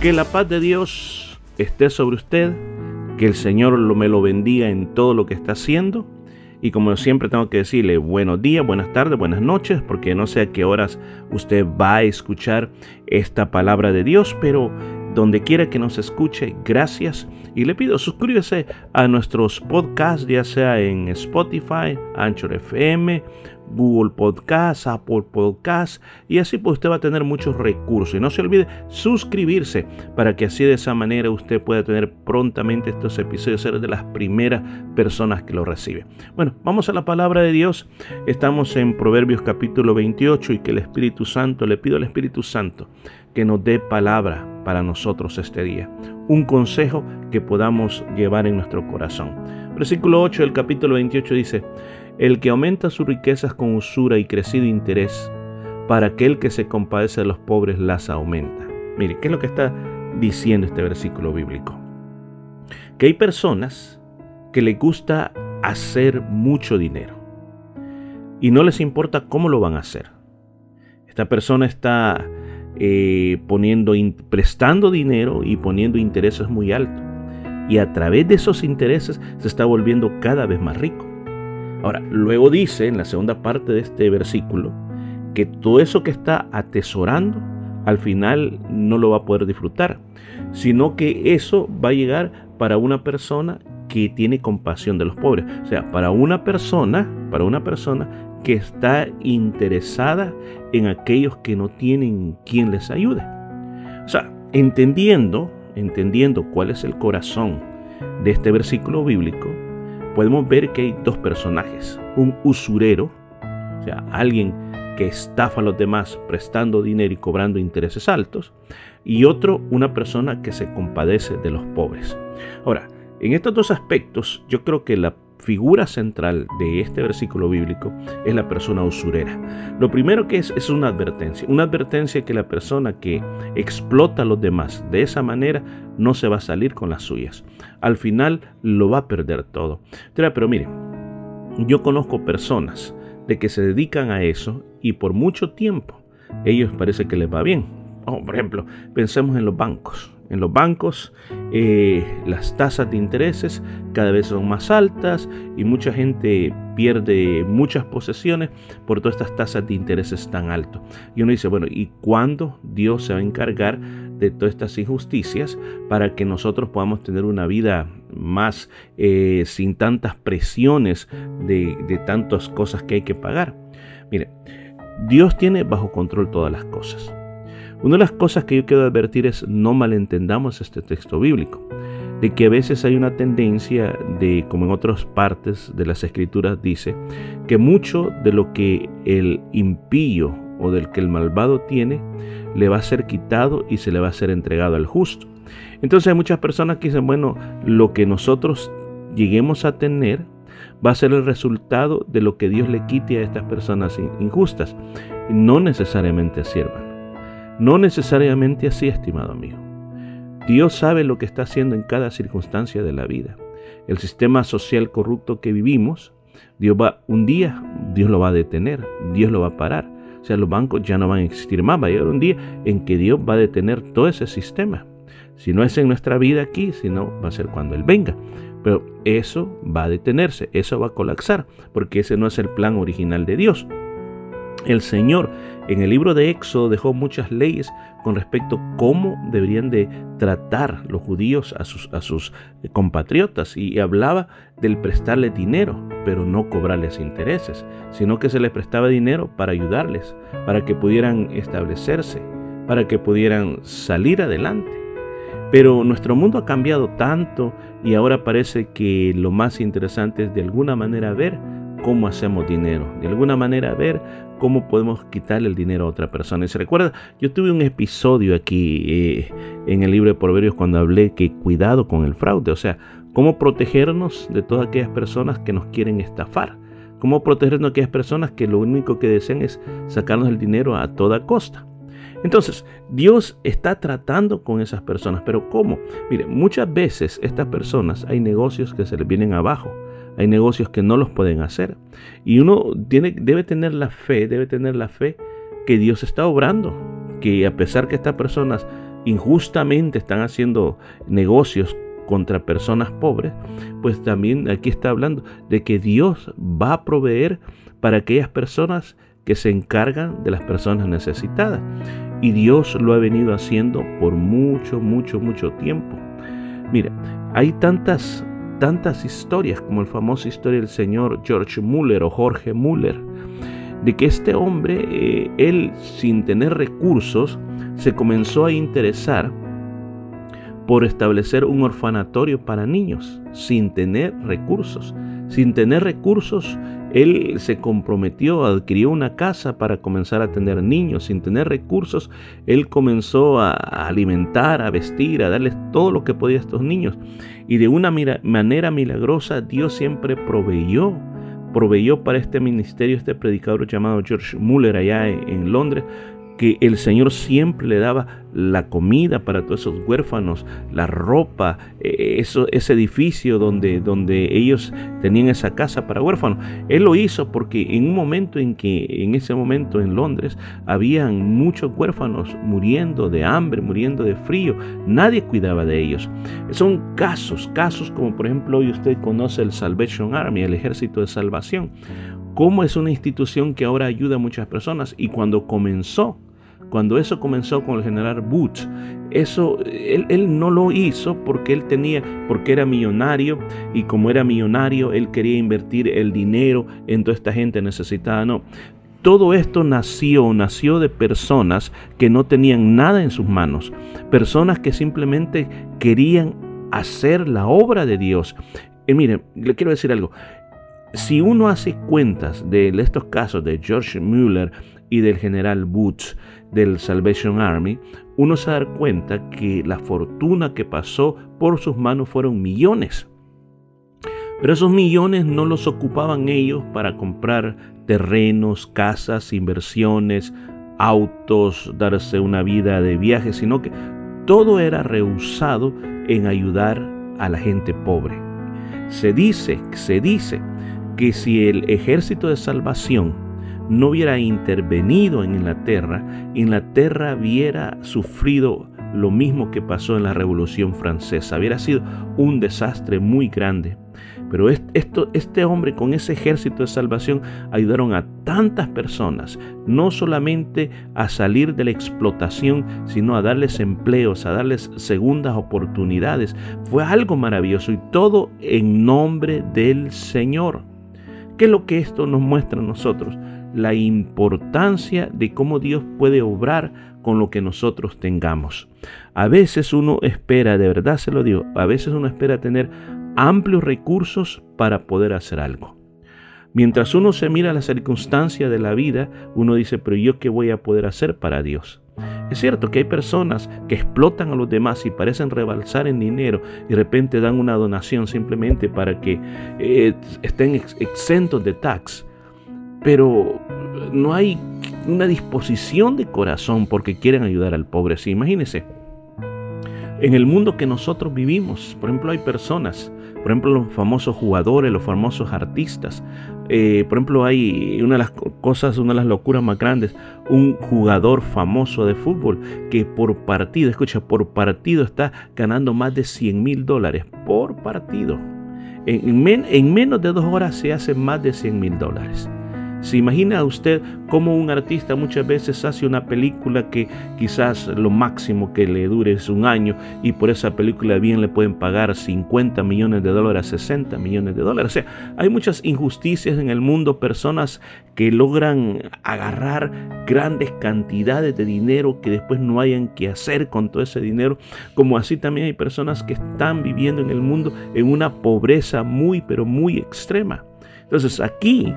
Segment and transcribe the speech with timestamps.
[0.00, 2.52] Que la paz de Dios esté sobre usted,
[3.16, 6.06] que el Señor lo, me lo bendiga en todo lo que está haciendo.
[6.62, 10.42] Y como siempre tengo que decirle buenos días, buenas tardes, buenas noches, porque no sé
[10.42, 11.00] a qué horas
[11.32, 12.70] usted va a escuchar
[13.08, 14.70] esta palabra de Dios, pero
[15.16, 17.26] donde quiera que nos escuche, gracias.
[17.56, 23.20] Y le pido suscríbase a nuestros podcasts, ya sea en Spotify, Anchor FM
[23.72, 28.14] Google Podcast, Apple Podcast y así pues usted va a tener muchos recursos.
[28.14, 29.86] Y no se olvide suscribirse
[30.16, 34.04] para que así de esa manera usted pueda tener prontamente estos episodios, ser de las
[34.04, 34.62] primeras
[34.94, 36.06] personas que lo reciben.
[36.36, 37.88] Bueno, vamos a la palabra de Dios.
[38.26, 42.88] Estamos en Proverbios capítulo 28 y que el Espíritu Santo, le pido al Espíritu Santo
[43.34, 45.88] que nos dé palabra para nosotros este día.
[46.28, 49.32] Un consejo que podamos llevar en nuestro corazón.
[49.74, 51.64] Versículo 8 del capítulo 28 dice,
[52.18, 55.30] el que aumenta sus riquezas con usura y crecido interés,
[55.86, 58.66] para aquel que se compadece de los pobres las aumenta.
[58.98, 59.72] Mire, ¿qué es lo que está
[60.20, 61.78] diciendo este versículo bíblico?
[62.98, 64.00] Que hay personas
[64.52, 65.32] que les gusta
[65.62, 67.14] hacer mucho dinero
[68.40, 70.10] y no les importa cómo lo van a hacer.
[71.06, 72.24] Esta persona está
[72.76, 73.94] eh, poniendo,
[74.28, 77.02] prestando dinero y poniendo intereses muy altos.
[77.68, 81.07] Y a través de esos intereses se está volviendo cada vez más rico.
[81.82, 84.72] Ahora, luego dice en la segunda parte de este versículo
[85.34, 87.40] que todo eso que está atesorando
[87.84, 89.98] al final no lo va a poder disfrutar,
[90.52, 95.46] sino que eso va a llegar para una persona que tiene compasión de los pobres,
[95.62, 98.08] o sea, para una persona, para una persona
[98.44, 100.32] que está interesada
[100.72, 103.22] en aquellos que no tienen quien les ayude.
[104.04, 107.60] O sea, entendiendo, entendiendo cuál es el corazón
[108.24, 109.48] de este versículo bíblico,
[110.18, 111.96] podemos ver que hay dos personajes.
[112.16, 113.08] Un usurero,
[113.40, 114.52] o sea, alguien
[114.96, 118.52] que estafa a los demás prestando dinero y cobrando intereses altos.
[119.04, 122.18] Y otro, una persona que se compadece de los pobres.
[122.64, 122.88] Ahora,
[123.20, 127.92] en estos dos aspectos, yo creo que la figura central de este versículo bíblico
[128.26, 129.76] es la persona usurera.
[129.80, 133.22] Lo primero que es es una advertencia, una advertencia que la persona que
[133.54, 135.62] explota a los demás de esa manera
[135.96, 137.44] no se va a salir con las suyas.
[137.80, 139.80] Al final lo va a perder todo.
[140.14, 140.68] Pero mire,
[141.66, 142.94] yo conozco personas
[143.26, 146.00] de que se dedican a eso y por mucho tiempo
[146.44, 147.77] ellos parece que les va bien.
[148.24, 150.14] Por ejemplo, pensemos en los bancos.
[150.30, 151.14] En los bancos
[151.52, 153.62] eh, las tasas de intereses
[153.94, 158.50] cada vez son más altas y mucha gente pierde muchas posesiones
[158.86, 160.82] por todas estas tasas de intereses tan altas.
[161.16, 165.58] Y uno dice, bueno, ¿y cuándo Dios se va a encargar de todas estas injusticias
[165.88, 171.08] para que nosotros podamos tener una vida más eh, sin tantas presiones
[171.46, 173.56] de, de tantas cosas que hay que pagar?
[174.10, 174.28] Mire,
[175.08, 177.17] Dios tiene bajo control todas las cosas.
[177.80, 181.62] Una de las cosas que yo quiero advertir es no malentendamos este texto bíblico,
[182.20, 186.60] de que a veces hay una tendencia de, como en otras partes de las escrituras
[186.60, 186.96] dice,
[187.46, 192.00] que mucho de lo que el impío o del que el malvado tiene,
[192.56, 195.28] le va a ser quitado y se le va a ser entregado al justo.
[195.80, 198.72] Entonces hay muchas personas que dicen, bueno, lo que nosotros
[199.14, 200.24] lleguemos a tener
[200.84, 204.74] va a ser el resultado de lo que Dios le quite a estas personas injustas.
[205.30, 206.60] No necesariamente así,
[207.58, 209.58] no necesariamente así, estimado amigo.
[210.46, 213.36] Dios sabe lo que está haciendo en cada circunstancia de la vida.
[213.86, 216.12] El sistema social corrupto que vivimos,
[216.58, 217.62] Dios va un día,
[217.94, 219.90] Dios lo va a detener, Dios lo va a parar.
[220.20, 221.82] O sea, los bancos ya no van a existir más.
[221.82, 224.86] Va a llegar un día en que Dios va a detener todo ese sistema.
[225.36, 228.16] Si no es en nuestra vida aquí, sino va a ser cuando Él venga.
[228.64, 232.76] Pero eso va a detenerse, eso va a colapsar, porque ese no es el plan
[232.76, 233.66] original de Dios.
[234.66, 235.30] El Señor
[235.68, 237.70] en el libro de Éxodo dejó muchas leyes
[238.02, 239.88] con respecto a cómo deberían de
[240.18, 242.32] tratar los judíos a sus, a sus
[242.72, 244.28] compatriotas y hablaba
[244.60, 250.16] del prestarles dinero, pero no cobrarles intereses, sino que se les prestaba dinero para ayudarles,
[250.46, 252.22] para que pudieran establecerse,
[252.66, 254.70] para que pudieran salir adelante.
[255.52, 257.52] Pero nuestro mundo ha cambiado tanto
[257.84, 261.38] y ahora parece que lo más interesante es de alguna manera ver
[261.82, 264.00] cómo hacemos dinero, de alguna manera ver
[264.38, 266.44] cómo podemos quitarle el dinero a otra persona.
[266.44, 269.32] Y se recuerda, yo tuve un episodio aquí eh,
[269.66, 272.78] en el libro de Proverbios cuando hablé que cuidado con el fraude, o sea,
[273.12, 276.56] cómo protegernos de todas aquellas personas que nos quieren estafar.
[276.98, 280.94] Cómo protegernos de aquellas personas que lo único que desean es sacarnos el dinero a
[280.94, 281.64] toda costa.
[282.24, 285.78] Entonces, Dios está tratando con esas personas, pero ¿cómo?
[286.10, 289.72] Mire, muchas veces estas personas hay negocios que se les vienen abajo,
[290.18, 291.76] hay negocios que no los pueden hacer.
[292.24, 295.16] Y uno tiene, debe tener la fe, debe tener la fe
[295.66, 296.74] que Dios está obrando,
[297.20, 298.66] que a pesar que estas personas
[299.04, 301.76] injustamente están haciendo negocios
[302.06, 303.32] contra personas pobres,
[303.80, 307.38] pues también aquí está hablando de que Dios va a proveer
[307.80, 311.60] para aquellas personas que se encargan de las personas necesitadas.
[312.22, 315.96] Y Dios lo ha venido haciendo por mucho, mucho, mucho tiempo.
[316.72, 316.90] Mira,
[317.34, 318.24] hay tantas,
[318.58, 323.00] tantas historias como la famosa historia del señor George Muller o Jorge Muller,
[323.84, 327.38] de que este hombre, eh, él sin tener recursos,
[327.76, 329.32] se comenzó a interesar
[330.66, 334.94] por establecer un orfanatorio para niños sin tener recursos.
[335.28, 336.58] Sin tener recursos,
[336.92, 341.04] él se comprometió, adquirió una casa para comenzar a tener niños.
[341.04, 342.10] Sin tener recursos,
[342.46, 346.96] él comenzó a alimentar, a vestir, a darles todo lo que podía a estos niños.
[347.46, 350.94] Y de una manera milagrosa, Dios siempre proveyó
[351.52, 355.82] proveyó para este ministerio, este predicador llamado George Muller allá en Londres,
[356.38, 362.16] que el Señor siempre le daba la comida para todos esos huérfanos, la ropa, eh,
[362.18, 366.38] eso, ese edificio donde, donde ellos tenían esa casa para huérfanos.
[366.68, 371.36] Él lo hizo porque en un momento en que, en ese momento en Londres, habían
[371.36, 374.56] muchos huérfanos muriendo de hambre, muriendo de frío,
[374.86, 376.08] nadie cuidaba de ellos.
[376.50, 381.06] Son casos, casos como por ejemplo hoy usted conoce el Salvation Army, el ejército de
[381.06, 381.72] salvación,
[382.34, 386.18] cómo es una institución que ahora ayuda a muchas personas y cuando comenzó
[386.70, 388.66] cuando eso comenzó con el general Butch,
[389.10, 393.38] eso él, él, no lo hizo porque él tenía, porque era millonario
[393.72, 398.26] y como era millonario, él quería invertir el dinero en toda esta gente necesitada.
[398.26, 398.42] No,
[399.02, 403.72] todo esto nació, nació de personas que no tenían nada en sus manos,
[404.10, 406.34] personas que simplemente querían
[406.72, 408.36] hacer la obra de Dios.
[408.86, 410.10] Y miren, le quiero decir algo.
[410.94, 414.50] Si uno hace cuentas de estos casos de George Mueller
[414.90, 416.16] y del general Booth,
[416.52, 417.78] del Salvation Army,
[418.16, 423.08] uno se da cuenta que la fortuna que pasó por sus manos fueron millones.
[424.40, 427.56] Pero esos millones no los ocupaban ellos para comprar
[427.86, 430.32] terrenos, casas, inversiones,
[430.78, 433.72] autos, darse una vida de viaje, sino que
[434.26, 435.72] todo era rehusado
[436.06, 436.80] en ayudar
[437.18, 438.16] a la gente pobre.
[438.88, 440.40] Se dice, se dice
[440.96, 443.27] que si el ejército de salvación
[443.68, 446.04] no hubiera intervenido en Inglaterra,
[446.34, 451.38] Inglaterra hubiera sufrido lo mismo que pasó en la Revolución Francesa.
[451.38, 451.82] Hubiera sido
[452.16, 453.76] un desastre muy grande.
[454.30, 460.70] Pero esto, este hombre con ese ejército de salvación ayudaron a tantas personas, no solamente
[460.94, 466.36] a salir de la explotación, sino a darles empleos, a darles segundas oportunidades.
[466.64, 470.62] Fue algo maravilloso y todo en nombre del Señor.
[471.38, 473.16] ¿Qué es lo que esto nos muestra a nosotros?
[473.54, 476.72] La importancia de cómo Dios puede obrar
[477.02, 478.68] con lo que nosotros tengamos.
[479.14, 482.70] A veces uno espera, de verdad se lo digo, a veces uno espera tener
[483.16, 485.76] amplios recursos para poder hacer algo.
[486.52, 490.50] Mientras uno se mira la circunstancia de la vida, uno dice, pero yo qué voy
[490.50, 491.82] a poder hacer para Dios.
[492.30, 496.42] Es cierto que hay personas que explotan a los demás y parecen rebalsar en dinero
[496.66, 499.20] y de repente dan una donación simplemente para que
[499.58, 502.07] eh, estén exentos de tax
[502.82, 503.40] pero
[503.92, 504.38] no hay
[504.86, 507.96] una disposición de corazón porque quieren ayudar al pobre.
[507.96, 508.64] Sí, imagínense,
[510.00, 514.70] en el mundo que nosotros vivimos, por ejemplo, hay personas, por ejemplo, los famosos jugadores,
[514.70, 516.04] los famosos artistas.
[516.48, 519.94] Eh, por ejemplo, hay una de las cosas, una de las locuras más grandes,
[520.30, 522.38] un jugador famoso de fútbol
[522.70, 528.18] que por partido, escucha, por partido está ganando más de 100 mil dólares por partido.
[528.86, 532.30] En, en menos de dos horas se hace más de 100 mil dólares.
[532.80, 538.52] ¿Se imagina usted cómo un artista muchas veces hace una película que quizás lo máximo
[538.52, 542.62] que le dure es un año y por esa película bien le pueden pagar 50
[542.62, 544.70] millones de dólares, 60 millones de dólares?
[544.70, 547.60] O sea, hay muchas injusticias en el mundo, personas
[547.96, 549.72] que logran agarrar
[550.06, 554.38] grandes cantidades de dinero que después no hayan que hacer con todo ese dinero,
[554.74, 559.20] como así también hay personas que están viviendo en el mundo en una pobreza muy,
[559.20, 560.44] pero muy extrema.
[560.84, 561.74] Entonces aquí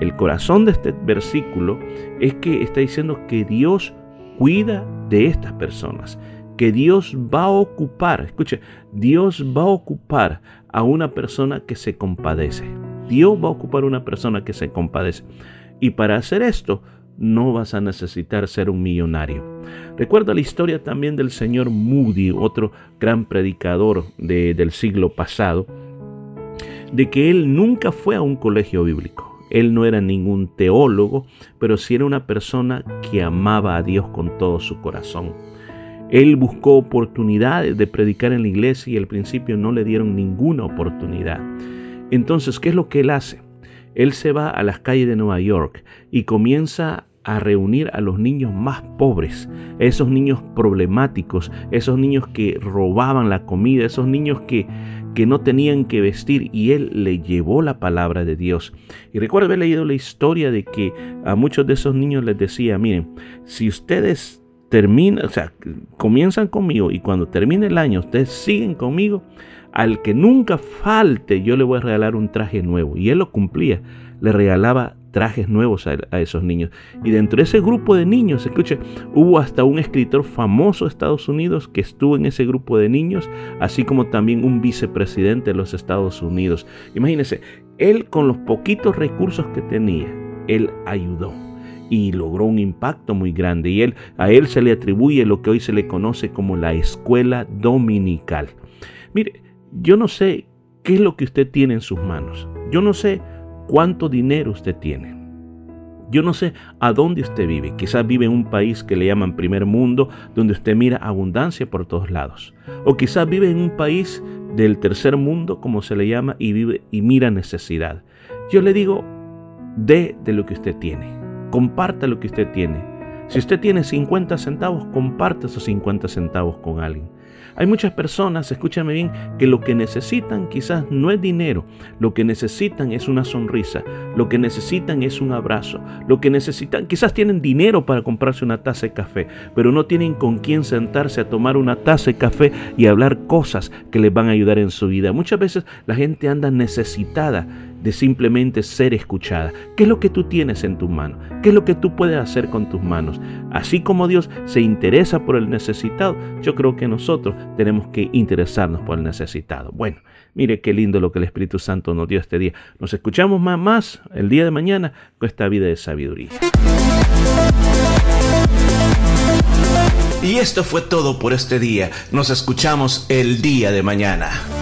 [0.00, 1.78] el corazón de este versículo
[2.20, 3.92] es que está diciendo que Dios
[4.38, 6.18] cuida de estas personas,
[6.56, 8.60] que Dios va a ocupar, escuche,
[8.92, 10.40] Dios va a ocupar
[10.72, 12.64] a una persona que se compadece.
[13.08, 15.24] Dios va a ocupar a una persona que se compadece.
[15.80, 16.82] Y para hacer esto,
[17.16, 19.42] no vas a necesitar ser un millonario.
[19.96, 25.66] Recuerda la historia también del señor Moody, otro gran predicador del siglo pasado,
[26.92, 29.27] de que él nunca fue a un colegio bíblico.
[29.50, 31.26] Él no era ningún teólogo,
[31.58, 35.32] pero sí era una persona que amaba a Dios con todo su corazón.
[36.10, 40.64] Él buscó oportunidades de predicar en la iglesia y al principio no le dieron ninguna
[40.64, 41.40] oportunidad.
[42.10, 43.42] Entonces, ¿qué es lo que él hace?
[43.94, 48.18] Él se va a las calles de Nueva York y comienza a reunir a los
[48.18, 54.66] niños más pobres, esos niños problemáticos, esos niños que robaban la comida, esos niños que,
[55.14, 58.72] que no tenían que vestir y él le llevó la palabra de Dios.
[59.12, 60.92] Y recuerdo haber leído la historia de que
[61.24, 65.52] a muchos de esos niños les decía, miren, si ustedes terminan, o sea,
[65.96, 69.22] comienzan conmigo y cuando termine el año ustedes siguen conmigo,
[69.72, 72.96] al que nunca falte yo le voy a regalar un traje nuevo.
[72.96, 73.82] Y él lo cumplía,
[74.20, 76.70] le regalaba trajes nuevos a, esos niños.
[77.04, 78.78] Y dentro de ese grupo de niños, escuche,
[79.14, 83.28] hubo hasta un escritor famoso de Estados Unidos que estuvo en ese grupo de niños,
[83.60, 86.66] así como también un vicepresidente de los Estados Unidos.
[86.94, 87.40] Imagínense,
[87.78, 90.08] él con los poquitos recursos que tenía,
[90.48, 91.32] él ayudó
[91.90, 95.50] y logró un impacto muy grande y él a él se le atribuye lo que
[95.50, 98.48] hoy se le conoce como la escuela dominical.
[99.14, 99.42] Mire,
[99.80, 100.46] yo no sé
[100.82, 102.48] qué es lo que usted tiene en sus manos.
[102.70, 103.22] Yo no sé
[103.68, 105.16] cuánto dinero usted tiene.
[106.10, 107.74] Yo no sé a dónde usted vive.
[107.76, 111.84] Quizás vive en un país que le llaman primer mundo, donde usted mira abundancia por
[111.84, 112.54] todos lados.
[112.84, 114.22] O quizás vive en un país
[114.56, 118.02] del tercer mundo, como se le llama, y vive y mira necesidad.
[118.50, 119.04] Yo le digo,
[119.76, 121.06] dé de lo que usted tiene.
[121.50, 122.97] Comparta lo que usted tiene.
[123.28, 127.10] Si usted tiene 50 centavos, comparte esos 50 centavos con alguien.
[127.56, 131.64] Hay muchas personas, escúchame bien, que lo que necesitan quizás no es dinero,
[131.98, 133.82] lo que necesitan es una sonrisa,
[134.16, 138.62] lo que necesitan es un abrazo, lo que necesitan, quizás tienen dinero para comprarse una
[138.62, 142.52] taza de café, pero no tienen con quién sentarse a tomar una taza de café
[142.76, 145.12] y hablar cosas que les van a ayudar en su vida.
[145.12, 147.48] Muchas veces la gente anda necesitada
[147.82, 149.52] de simplemente ser escuchada.
[149.76, 151.18] ¿Qué es lo que tú tienes en tu mano?
[151.42, 153.20] ¿Qué es lo que tú puedes hacer con tus manos?
[153.50, 158.82] Así como Dios se interesa por el necesitado, yo creo que nosotros tenemos que interesarnos
[158.82, 159.70] por el necesitado.
[159.72, 159.98] Bueno,
[160.34, 162.52] mire qué lindo lo que el Espíritu Santo nos dio este día.
[162.78, 166.30] Nos escuchamos más, más el día de mañana con esta vida de sabiduría.
[170.22, 171.90] Y esto fue todo por este día.
[172.10, 174.57] Nos escuchamos el día de mañana.